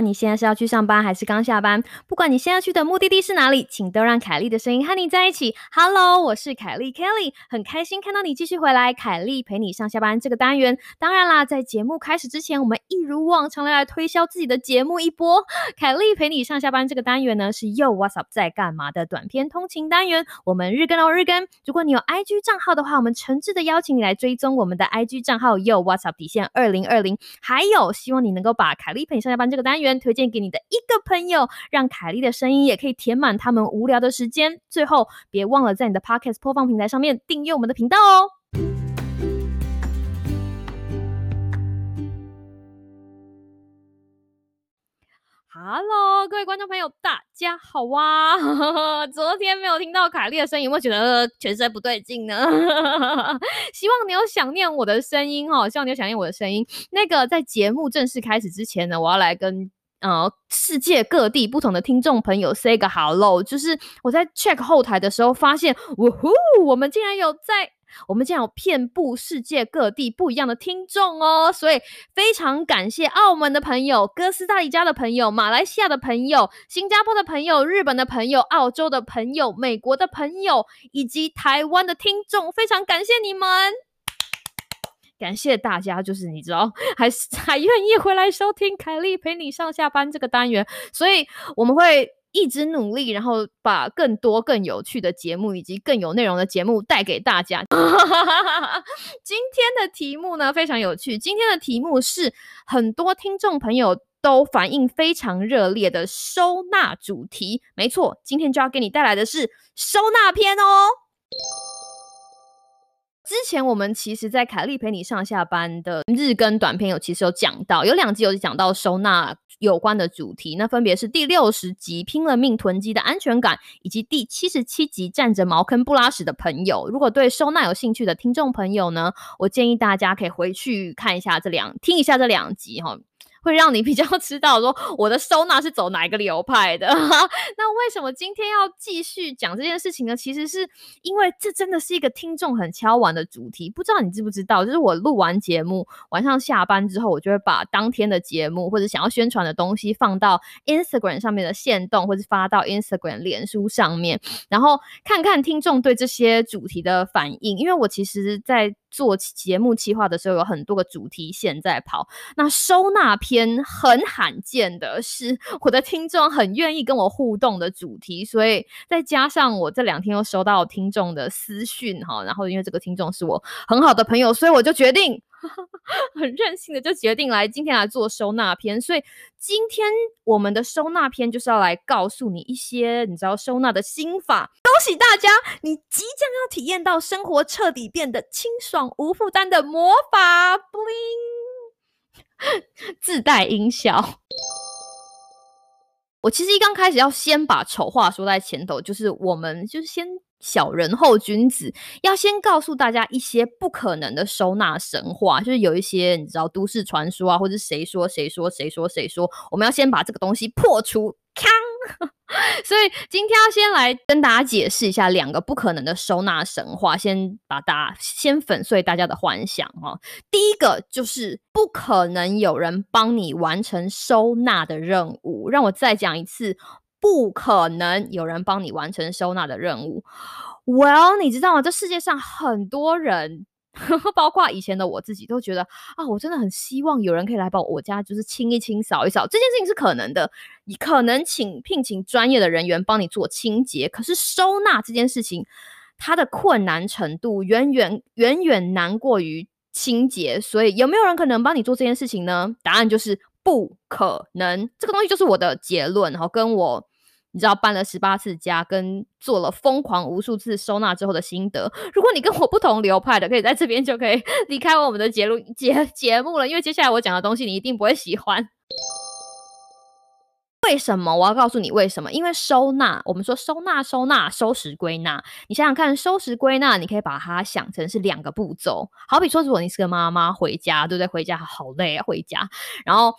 [0.00, 1.82] 你现在是要去上班还是刚下班？
[2.06, 5.54] 不管你现在去的目的地是哪里，请都让凯莉的声音和你在一起。
[5.72, 8.92] Hello，我是凯莉 Kelly，很开心看到你继续回来。
[8.92, 15.44] 凯莉陪你上下班这个单元，当然啦，在节目开始之前，我们一如往常来推销自己的节目一波。
[15.76, 20.26] 凯莉陪你上下班这个单元呢，是 Yo What's Up 在干嘛的短篇通勤单元。
[20.44, 27.18] 我们日更哦日更，如果你有 IG 账号的话，我们诚挚的邀请你来追踪我们的 IG 账号 Yo What's Up 底线二零二零。
[27.40, 29.89] 还有，希望你能够把凯莉陪你上下班这个单元。
[29.98, 34.60] 推荐给你的一个朋友，让凯莉的声音也可以填满他们无聊的时间。
[34.68, 38.30] 最后，别忘了在你的 Podcast 播放平台上面订阅我们的频道哦。
[45.52, 48.36] Hello，各位观众朋友，大家好哇！
[49.12, 52.34] 昨天没有听到凯莉的声音，有没有觉得全身不对劲呢？
[53.74, 56.66] 希望你有想念我的声音哦，希望你有想念我的声音。
[56.92, 59.70] 那个在节目正式开始之前呢，我要来跟。
[60.00, 66.30] 呃，世界各地不同的听众朋友 say 个 hello，就是我在 check 后台的时候发现，呜呼，
[66.66, 67.72] 我们竟然有在，
[68.08, 71.80] 我们竟然有遍布世界各地不一样的听众哦，所以
[72.14, 83.89] 非常感谢澳门的朋友、哥斯达黎加的朋友、马来西亚的朋友、新加坡的朋友、日本的朋友、澳洲的朋友、美国的朋友以及台湾的听众，非常感谢你们。
[85.20, 97.62] 感谢大家，就是你知道，还是 还愿意回来收听凯莉陪你上下班这个单元，所以我们会一直努力，然后把更多更有趣的节目以及更有内容的节目带给大家。
[99.22, 102.32] 今天的题目呢非常有趣，今天的题目是
[102.64, 107.60] 很多听众朋友都反应非常热烈的收纳主题。
[107.74, 110.88] 没错，今天就要给你带来的是收纳篇哦。
[113.30, 126.88] 之前我们其实，在凯莉陪你上下班的日更短片有其实有讲到，有两集有讲到收纳有关的主题，那分别是第六十集拼了命囤积的安全感，以及第七十七集站着茅坑不拉屎的朋友。
[126.90, 132.98] 如果对收纳有兴趣的听众朋友呢，我建议大家可以回去看一下这两，听一下这两集哈。
[133.42, 136.86] 会让你比较 知道说我的收纳是走哪一个流派的。
[137.56, 140.16] 那为什么今天要继续讲这件事情呢？
[140.16, 140.68] 其实是
[141.02, 143.70] 因为这真的是一个听众很敲完的主题。
[143.70, 144.64] 不知道你知不知道？
[144.64, 157.58] 就是我录完节目，晚上下班之后，我就会把当天的节目或者想要宣传的东西放到 Instagram 上面的线动，或者发到 Instagram 脸书上面，然后看看听众对这些主题的反应。
[157.58, 162.08] 因为我其实，在做节目企划的时候，有很多个主题线在跑。
[162.36, 175.22] 那收纳篇很罕见的是，我的听众很愿意跟我互动的主题，所以再加上我这两天又收到听众的私讯哈，然后因为这个听众是我很好的朋友，所以我就决定。
[176.14, 179.02] 很任性的就决定来今天来做收纳篇，所以
[179.38, 179.88] 今天
[180.24, 184.50] 我们的收纳篇就是要来告诉你一些你知道收纳的心法。
[184.80, 185.28] 恭喜大家，
[185.60, 191.74] 你即将要体验到生活彻底变得清爽无负担的魔法，bling，
[192.98, 194.20] 自带音效。
[196.22, 200.06] 我其实一刚开始要先把丑话说在前头，就是我们就是先。
[200.42, 211.14] 小人后君子要先告诉大家一些不可能的收纳神话，就是有一些你知道都市传说啊，或者谁说谁说谁说谁说，我们要先把这个东西破除。
[211.34, 211.44] 锵！
[212.64, 219.98] 所以今天要先来跟大家解释一下两个不可能的收纳神话，先把大家先粉碎大家的幻想哦。
[220.30, 226.56] 第一个就是不可能有人帮你完成收纳的任务，让我再讲一次。
[227.02, 230.04] 不可能有人帮你完成收纳的任务。
[230.66, 231.62] Well，你知道吗？
[231.62, 233.46] 这世界上很多人，
[234.14, 235.62] 包括以前的我自己，都觉得
[235.96, 239.26] 啊，我真的很希望有人可以来把我家就是清一清、扫一扫。
[239.26, 240.30] 这件事情是可能的，
[240.64, 243.88] 你可能请聘请专业的人员帮你做清洁。
[243.88, 245.46] 可是收纳这件事情，
[245.98, 250.40] 它的困难程度远远远远难过于清洁。
[250.40, 252.54] 所以，有没有人可能帮你做这件事情呢？
[252.62, 254.68] 答案就是不可能。
[254.78, 256.89] 这个东西就是我的结论，然后跟我。
[257.32, 261.72] 你知道搬了十八次家，跟做了疯狂无数次收纳之后的心得。
[261.92, 268.48] 如果你跟我不同流派的，可以在这边就可以离开我们的节录节节目了，因为接下来我讲的东西你一定不会喜欢。
[270.66, 271.16] 为什么？
[271.16, 272.12] 我要告诉你为什么？
[272.12, 275.22] 因为收纳，我们说收纳、收纳、收拾、归纳。
[275.48, 278.90] 你想想看，收拾归纳，你可以把它想成是两个步骤。
[279.08, 281.06] 好比说，如果你是个妈妈回家，对不对？
[281.06, 282.48] 回家好累啊，回家，
[282.84, 283.14] 然后。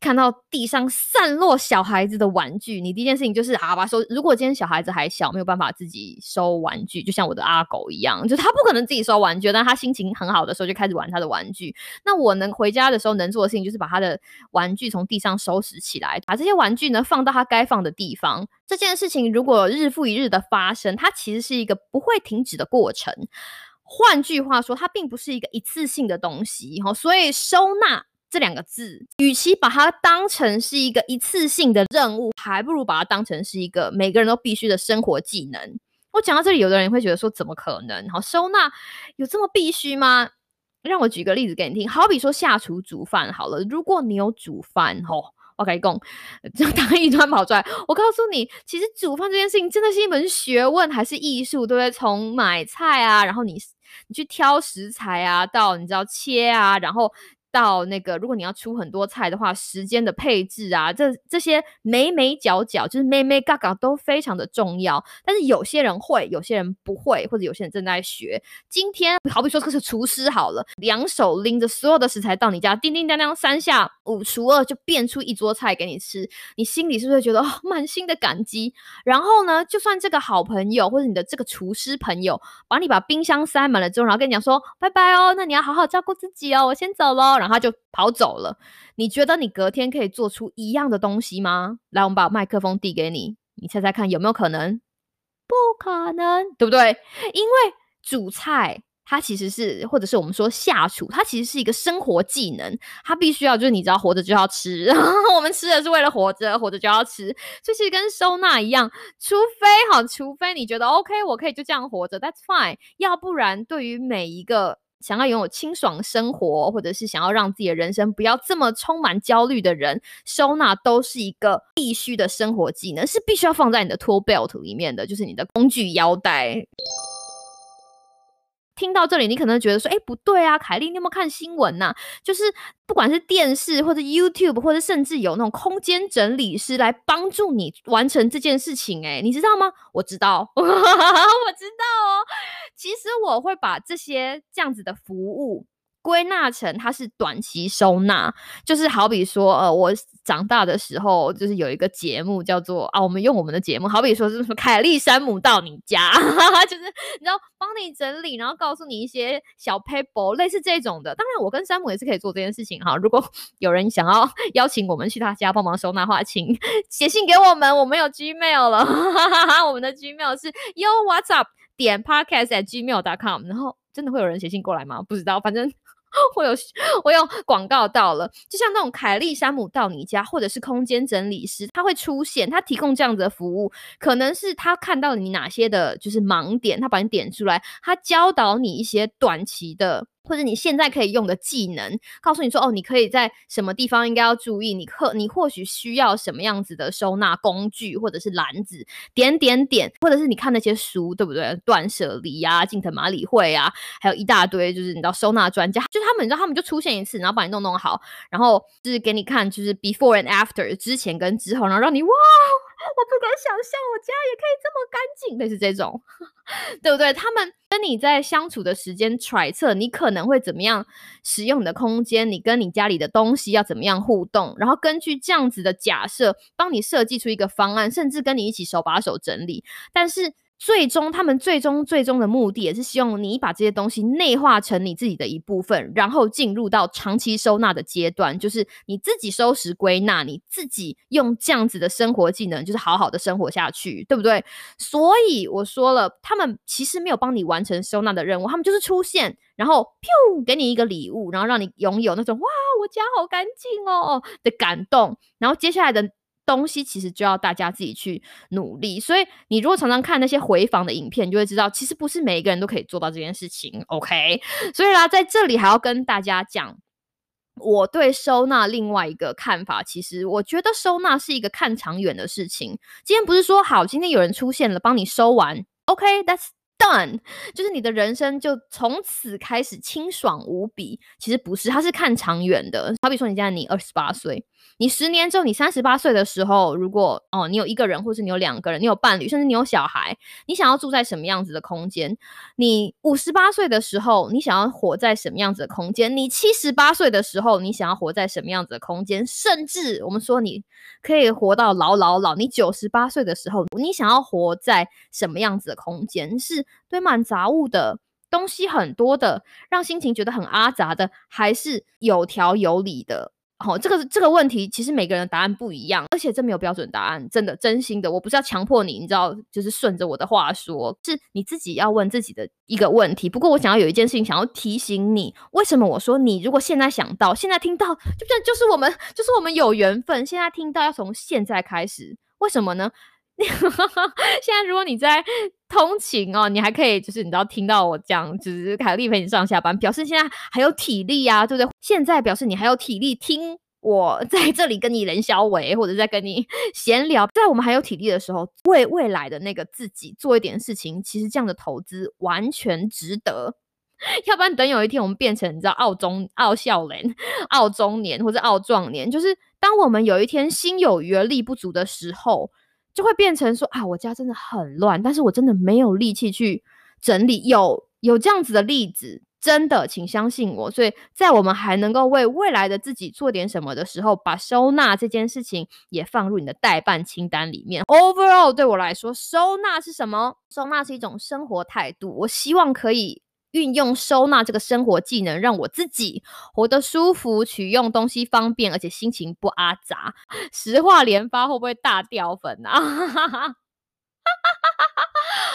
[0.00, 3.98] 看到地上散落小孩子的玩具，你第一件事情就是啊，把收。
[4.08, 11.76] 如果今天小孩子还小，没有办法自己收玩具，就像我的阿狗一样，就他不可能自己收玩具，但他心情很好的时候就开始玩他的玩具。
[12.02, 14.18] 那我能回家的时候能做的事情就是把他的
[14.52, 18.48] 玩具从地上收拾起来，把这些玩具呢放到他该放的地方。
[18.66, 23.12] 这件事情如果日复一日的发生，它其实是一个不会停止的过程。
[23.82, 28.06] 换句话说，它并不是一个一次性的东西，哈，所以收纳。
[28.30, 35.78] 这两个字，与其把它当成是一个一次性的任务，还不如把它当成是一个每个人都必须的生活技能。
[36.12, 38.08] 我讲到这里，有的人会觉得说，怎么可能？
[38.08, 38.72] 好，收纳
[39.16, 40.30] 有这么必须吗？
[40.82, 46.00] 让我举个例子给你听，好比说下厨煮饭好了，如果你有煮饭，吼，我可以讲，
[46.56, 47.66] 这样 当一团跑出来。
[47.88, 51.90] 我告诉你，其实煮饭这件事情真的是一门学问，还是艺术，对不对？
[51.90, 53.54] 从买菜啊，然后你
[54.06, 57.12] 你去挑食材啊，到你知道切啊，然后。
[57.52, 65.04] 到那个，如果你要出很多菜的话，时间的配置啊，这这些眉眉角角，就是眉眉嘎嘎都非常的重要。
[65.24, 68.42] 但是有些人会，有些人不会，或者有些人正在学。
[68.68, 78.72] 今天好比说这是厨师好了，两手拎着所有的食材到你家，叮叮当当三下五除二就变出一桌菜给你吃，你心里是不是觉得满心的感激？
[79.04, 87.39] 然后呢，就算这个好朋友或者你的这个厨师朋友把你把冰箱塞满了之后，然后跟你讲说拜拜哦，那你要好好照顾自己哦，我先走喽。
[87.40, 88.58] 然后他就跑走了。
[88.96, 91.78] 你觉得你隔天可以做出一样的东西吗？
[91.90, 94.80] 来，我们把麦克风递给你，你猜猜看有没有可能？
[95.48, 96.96] 不可能，对不对？
[97.32, 97.50] 因为
[98.02, 104.88] 煮菜它其实是，或者是我们说下厨，它其实是一个生活技能，它必须要就是你知道活着就要吃，
[105.34, 107.34] 我们吃的是为了活着，活着就要吃，
[107.64, 108.88] 所以其实跟收纳一样，
[109.18, 112.76] 除非好，除非你觉得 OK，我可以就这样活着，That's fine。
[112.98, 114.78] 要不然，对于每一个。
[115.00, 126.66] 想要拥有清爽生活，或者是想要让自己的人生不要这么充满焦虑的人，收纳都是一个必须的生活技能，是必须要放在你的 tool belt 里面的，就是你的工具腰带。
[128.80, 131.94] 听到这里，你可能觉得说：“哎，不对啊，凯莉，你有没有看新闻呐？
[132.24, 132.44] 就是
[132.86, 139.04] 不管是电视或者 YouTube，或者甚至有那种空间整理师来帮助你完成这件事情。
[139.04, 139.70] 哎，你知道吗？
[139.92, 142.24] 我知道， 我知道哦。
[142.74, 145.66] 其实我会把这些这样子的服务。”
[146.10, 148.34] 归纳成它是短期收纳，
[148.64, 149.92] 就是好比说，呃，我
[150.24, 156.12] 长大的时候，就是有一个节目叫做啊，我们用我们的节目，好比说是什么凯莉山姆到你家，
[156.68, 161.14] 就是你知道帮你整理，然后告诉你一些小 paper，类似这种的。
[161.14, 162.96] 当然，我跟山姆也是可以做这件事情哈。
[162.96, 163.24] 如果
[163.60, 166.58] 有人想要 邀请我们去他家帮忙收纳的话，请
[166.90, 171.44] 写信给我们，我们有 Gmail 了，哈哈哈我们的 Gmail 是 youwhatsup
[171.76, 173.44] 点 Podcast at Gmail dot com。
[173.46, 175.02] 然后真的会有人写信过来吗？
[175.08, 175.72] 不知道，反正。
[176.36, 176.52] 我有
[177.04, 190.06] 我有广告到了，就像那种凯利山姆到你家，或者是空间整理师，他会出现，他提供这样子的服务，可能是他看到你哪些的就是盲点，他把你点出来，他教导你一些短期的。
[190.22, 201.54] 或者你现在可以用的技能，告诉你说哦，你可以在什么地方应该要注意，你可你或许需要什么样子的收纳工具，或者是篮子，点点点，或者是你看那些书，对不对？
[201.64, 208.00] 断舍离呀，近藤麻里惠啊，还有一大堆，就是你知道收纳专家，就是他们，你知道他们就出现一次，然后把你弄弄好，
[208.30, 212.10] 然后就是给你看，就是 before and after 之前跟之后，然后让你哇。
[212.96, 216.00] 我不敢想象我家也可以这么干净，类似这种，
[216.82, 217.12] 对不对？
[217.12, 220.86] 他们跟你在相处的时间，揣测你可能会怎么样
[221.22, 230.32] 使用你的空间，你跟你家里的东西要怎么样互动，然后根据这样子的假设，帮你设计出一个方案，甚至跟你一起手把手整理，但是。
[230.62, 244.44] 最终，他们最终最终的目的也是希望你把这些东西内化成你自己的一部分，然后进入到长期收纳的阶段，就是你自己收拾归纳，你自己用这样子的生活技能，就是好好的生活下去，对不对？
[244.76, 252.46] 所以我说了，他们其实没有帮你完成收纳的任务，他们就是出现，然后噗给你一个礼物，然后让你拥有那种哇，
[252.82, 256.10] 我家好干净哦的感动，然后接下来的。
[256.56, 263.84] 东西其实就要大家自己去努力，所以你如果常常看那些回访的影片，你就会知道，其实不是每一个人都可以做到这件事情。
[263.86, 264.40] OK，
[264.74, 266.76] 所以啦，在这里还要跟大家讲，
[267.56, 272.78] 我对收纳另外一个看法，其实我觉得收纳是一个看长远的事情。
[273.04, 276.48] 今天不是说好，今天有人出现了帮你收完，OK，That's
[276.80, 277.20] done，
[277.54, 280.98] 就是你的人生就从此开始清爽无比。
[281.18, 282.94] 其实不是，它是看长远的。
[283.02, 284.44] 好比说，你现在你二十八岁。
[284.76, 292.16] 你十年之后，你三十八岁的时候，如果哦，你有一个人，或是你有两个人，你有伴侣，甚至你有小孩，你想要住在什么样子的空间？
[292.56, 296.14] 你五十八岁的时候，你想要活在什么样子的空间？
[296.16, 299.26] 你七十八岁的时候，你想要活在什么样子的空间？
[299.26, 300.64] 甚至我们说你
[301.02, 306.38] 可以活到老老老，你九十八岁的时候，你想要活在什么样子的空间？
[306.38, 307.98] 是堆满杂物的
[308.30, 313.32] 东西很多的，让心情觉得很阿杂的，还是有条有理的？
[313.62, 323.28] 好，这个这个问题其实每个人答案不一样，而且这没有标准答案，真的真心的，我不是要强迫你，你知道，就是顺着我的话说，是你自己要问自己的一个问题。
[323.28, 332.90] 不过我想要有一件事情想要提醒你，为什么我说你如果现在想到，现在听到，就这就是我们，就是我们有缘分，现在听到要从现在开始，为什么呢？
[334.42, 335.24] 现在如果你在
[335.68, 341.70] 通勤哦，你还可以就是你知道听到我讲，就是凯丽陪你上下班，表示现在还有体力呀，对不对？
[341.80, 353.54] 现在表示你还有体力听我在这里跟你人消维，或者在跟你 闲聊，在我们还有体力的时候，为未来的那个自己做一点事情，其实这样的投资完全值得。
[354.26, 357.14] 要不然等有一天我们变成你知道澳中澳少年、
[357.50, 362.50] 澳中年或者澳壮年，就是当我们有一天心有余而力不足的时候。
[362.92, 366.62] 就会变成说啊，我家真的很乱，但是我真的没有力气去
[367.00, 367.42] 整理。
[367.44, 370.70] 有有这样子的例子，真的，请相信我。
[370.70, 377.84] 所以在我们还能够为未来的自己做点什么的时候，把收纳这件事情也放入你的代办清单里面。
[377.84, 380.36] Overall，对我来说，收纳是什么？
[380.50, 382.14] 收纳是一种生活态度。
[382.18, 383.22] 我希望可以。
[383.52, 390.14] 运用收纳这个生活技能，让我自己活得舒服，取用东西方便，而且心情不阿杂。
[390.52, 392.80] 实话连发，会不会大掉粉啊？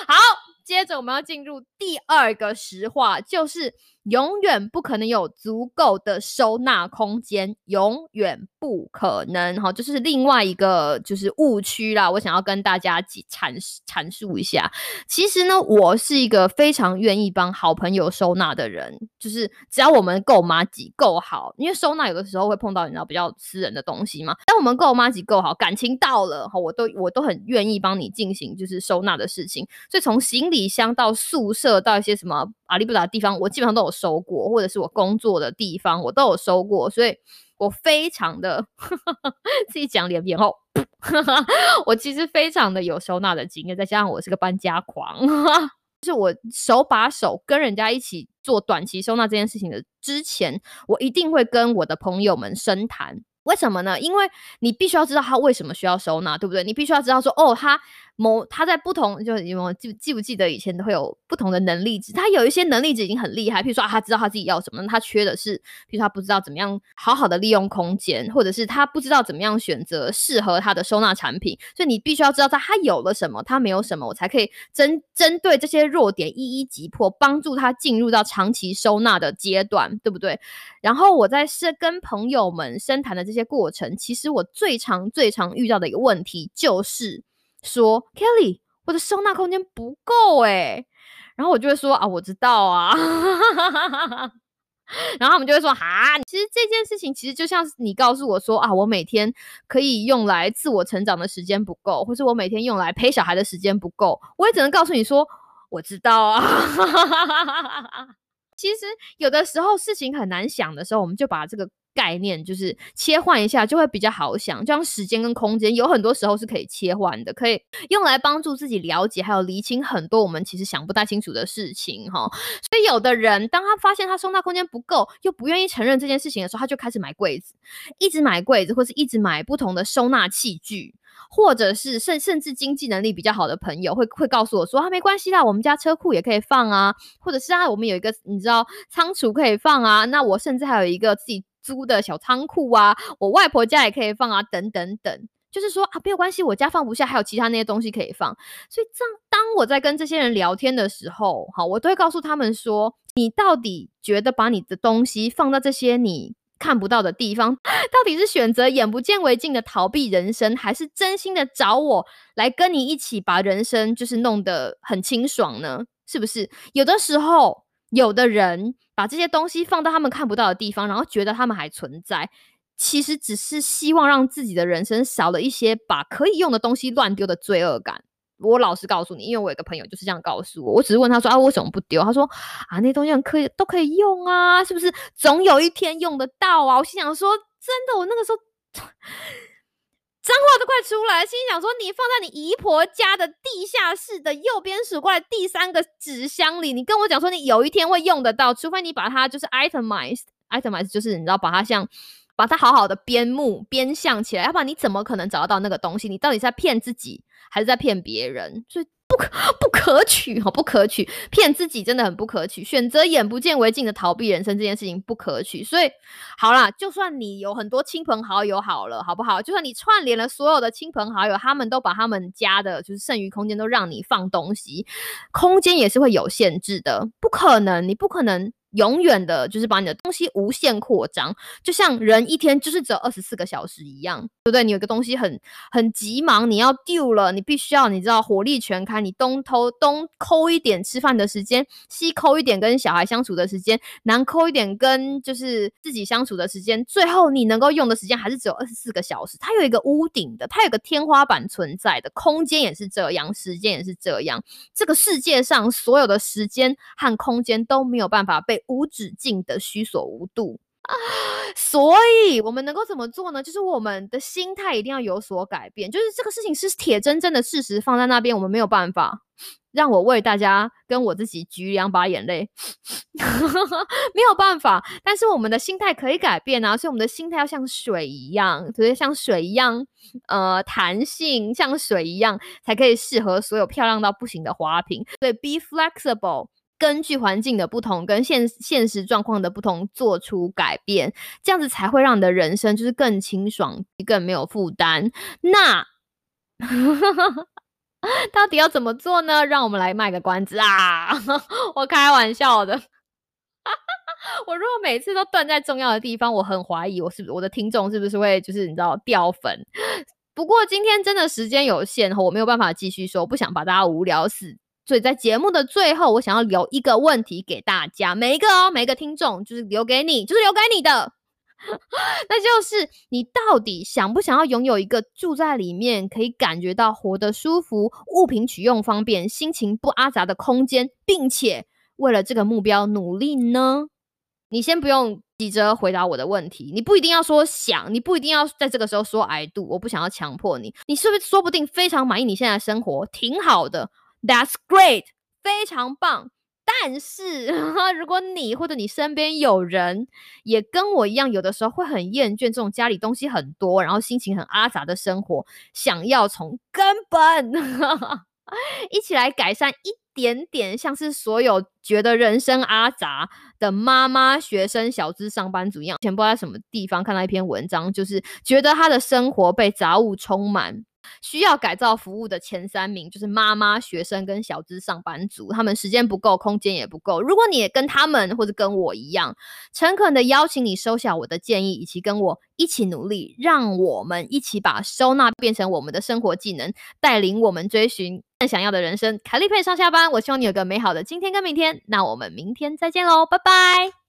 [0.07, 0.15] 好，
[0.63, 3.73] 接着我们要进入第二个实话，就是。
[4.05, 12.09] 永远不可能有足够的收纳空间，永远不可能哈，就是另外一个就是误区啦。
[12.09, 14.71] 我想要跟大家阐阐述一下，
[15.07, 24.35] 其实呢，我是一个非常愿意帮好朋友收纳的人，就是只要我们够妈几够好，因为收纳有的时候会碰到你知道比较私人的东西嘛。
[24.45, 29.67] 但我们够妈几够好，感情到了哈，我都我都很愿意帮你进行就是收纳的事情。
[29.89, 32.53] 所以从行李箱到宿舍到一些什么。
[32.67, 37.15] 阿里不达的地方，我基本上都有收过，或者是我工作的地方，我都有收过，所以
[37.57, 38.65] 我非常的
[39.71, 40.53] 自己讲脸皮厚，
[41.87, 45.19] 我其实非常的有收纳的经验，再加上我是个搬家狂，
[46.01, 53.99] 就是我手把手跟人家一起做短期收纳这件事情的之前，我一定会跟我的朋友们深谈，为什么呢？
[53.99, 56.63] 因为你必须要知道他为什么需要收纳，对不对？
[56.63, 57.79] 你必须要知道说，哦，他。
[58.17, 65.57] 某他在不同，就你们记记不记得以前都会有不同的能力值，他有一些能力值已经很厉害，譬如说，他知道他自己要什么，他缺的是，
[65.89, 80.39] 譬如他不知道怎么样好好的利用空间，或者是他不知道怎么样选择适合他的收纳产品，所以你必须要知道他他有了什么，他没有什么，我才可以针针对这些弱点一一击破，帮助他进入到长期收纳的阶段，对不对？
[80.79, 87.24] 然后我在是跟朋友们深谈的这些过程，其实我最常最常遇到的一个问题就是。
[87.65, 90.85] 说 Kelly，我的收纳空间不够哎，
[91.35, 92.93] 然后我就会说啊，我知道啊，
[95.19, 99.33] 然后他们就会说哈，其实这件事情其实就像是你告诉我说啊，我每天
[99.67, 105.27] 可以用来自我成长的时间不够，或是我每天用来陪小孩的时间不够，我也只能告诉你说
[105.69, 106.41] 我知道啊。
[108.55, 108.85] 其实
[109.17, 111.69] 有的时候事情很难想的时候，我们就把这个。
[111.95, 114.59] 概念就是切换一下，就会比较好想。
[114.59, 117.59] 就像时间跟空间，有很多时候是可以切换的，可以
[117.89, 122.29] 用来帮助自己了解，还有厘清很多我们其实想不太清楚的事情哈。
[122.69, 127.55] 所以有的人，当他发现他收纳空间不够，又不愿意承认这件事情的时候，他就开始买柜子，
[127.97, 130.93] 一直买柜子，或是一直买不同的收纳器具，
[131.29, 141.43] 或者是甚甚至经济能力比较好的朋友会会告诉我说，啊，没关系啦，我们家车库也可以放啊，或者是啊，我们有一个你知道仓储可以放啊，那我甚至还有一个自己。
[141.65, 148.37] 租的小仓库啊，我外婆家也可以放啊，等等等，就是说啊，没有关系，我家放不下，还有其他那些东西可以放。
[148.69, 162.05] 所以，当当我在跟这些人聊天的时候，好，我都会告诉他们说，你到底觉得把你的东西放到这些你看不到的地方，到底是选择眼不见为净的逃避人生，还是真心的找我
[162.35, 165.85] 来跟你一起把人生就是弄得很清爽呢？
[166.05, 166.51] 是不是？
[166.73, 167.64] 有的时候。
[167.95, 172.29] 有的人把这些东西放到他们看不到的地方，然后觉得他们还存在，
[172.75, 178.03] 其实只是希望让自己的人生少了一些把可以用的东西乱丢的罪恶感。
[178.37, 182.03] 我老实告诉你，因为我有个朋友就是这样告诉我，我只是问他说啊，为什么不丢？
[182.03, 182.29] 他说
[182.67, 184.93] 啊，那东西可以，都可以用啊，是不是？
[185.15, 186.77] 总有一天用得到啊！
[186.77, 188.37] 我心想说，真的，我那个时候
[190.25, 201.87] 脏话都快出来，心想说，你放在你姨婆家的地下室的右边数过来第三个纸箱里，你跟我讲说你有一天会用得到，除非你把它就是 itemized，itemized 就是你知道把它像。
[202.37, 206.09] 把它好好的编目编项起来，要不然你怎么可能找得到那个东西？
[206.09, 208.65] 你到底是在骗自己，还是在骗别人？
[208.67, 209.29] 所以不可
[209.61, 212.65] 不可取哈，不可取，骗自己真的很不可取。
[212.65, 215.63] 选择眼不见为净的逃避人生这件事情不可取。
[215.63, 215.89] 所以
[216.37, 219.41] 好啦，就算你有很多亲朋好友好了，好不好？
[219.41, 224.85] 就算你串联了所有的亲朋好友，他们都把他们家的就是剩余空间都让你放东西，
[225.31, 228.51] 空间也是会有限制的，不可能，你不可能。
[228.75, 234.63] 永远的，就是把你的东西无限扩张，就像人一天就是只有二十四个小时一样，对不对？
[234.63, 235.39] 你有个东西很
[235.71, 249.37] 很急忙，你要丢了，你必须要你知道火力全开，你东偷东抠一点吃饭的时间，西抠一点跟小孩相处的时间，南抠一点跟就是自己相处的时间，最后你能够用的时间还是只有二十四个小时。
[249.39, 254.43] 它有一个屋顶的，它有个天花板存在的，空间也是这样，时间也是这样。
[254.73, 258.64] 这个世界上所有的时间和空间都没有办法被。
[258.67, 260.93] 无止境的虚所无度啊！
[261.55, 261.95] 所
[262.27, 263.41] 以我们能够怎么做呢？
[263.41, 265.89] 就是我们的心态一定要有所改变。
[265.89, 269.21] 就是这个事情是铁铮铮的事实放在那边，我们没有办法
[269.71, 272.49] 让我为大家跟我自己举两把眼泪，
[274.13, 274.83] 没有办法。
[275.03, 276.75] 但是我们的心态可以改变啊！
[276.75, 279.85] 所以我们的心态要像水一样，所以像水一样，
[280.27, 285.05] 呃，弹性像水一样，才可以适合所有漂亮到不行的花瓶。
[285.19, 286.47] 所以 be flexible。
[286.77, 291.13] 根据环境的不同，跟现现实状况的不同做出改变，
[291.43, 295.11] 这样子才会让你的人生就是更清爽、更没有负担。
[295.41, 295.85] 那
[298.31, 299.45] 到底要怎么做呢？
[299.45, 301.09] 让我们来卖个关子啊！
[301.75, 302.79] 我开玩笑的。
[304.47, 309.65] 我如果每次都断在重要的地方，我很怀疑我是不是我的听众是不是会就是你知道掉粉。
[310.35, 314.57] 不过今天真的时间有限，我没有办法继续说，不想把大家无聊死。
[314.85, 321.13] 所以在节目的最后，我想要留一个问题给大家，每一个哦，每一个听众，就是留给你，就是留给你的，
[322.29, 331.65] 那就是你到底想不想要拥有一个住在里面，可以感觉到活得舒服、物品取用方便、心情不阿杂的空间，并且
[331.95, 333.87] 为了这个目标努力呢？
[334.49, 343.89] 你先不用急着回答我的问题，你不一定要说想，你不一定要在这个时候说 I do，我不想要强迫你，你是不是说不定非常满意你现在的生活，挺好的
[344.25, 345.03] ？That's great，
[345.43, 346.31] 非常棒。
[346.83, 347.47] 但是，
[347.95, 350.07] 如果你或者你身边有人
[350.43, 357.51] 也跟我一样，有的时候会很厌倦这种家里东西很多，然后心情很阿杂的生活，想要从根本
[358.89, 365.99] 一起来改善一点点，像是所有觉得人生阿杂的妈妈、学生、小资、上班族一样。
[366.01, 370.83] 前不知道在什么地方看到一篇文章，就是觉得他的生活被杂物充满。
[371.21, 377.21] 需要改造服务的前三名就是妈妈、学生跟小资上班族，他们时间不够，空间也不够。
[377.21, 379.35] 如果你也跟他们或者跟我一样，
[379.73, 389.19] 诚恳的邀请你收下我的建议，以及跟我一起努力，让我们一起把收纳变成我们的生活技能，带领我们追寻更想要的人生。
[389.23, 391.81] 凯丽佩上下班，我希望你有个美好的今天跟明天。
[391.87, 394.04] 那我们明天再见喽，拜拜。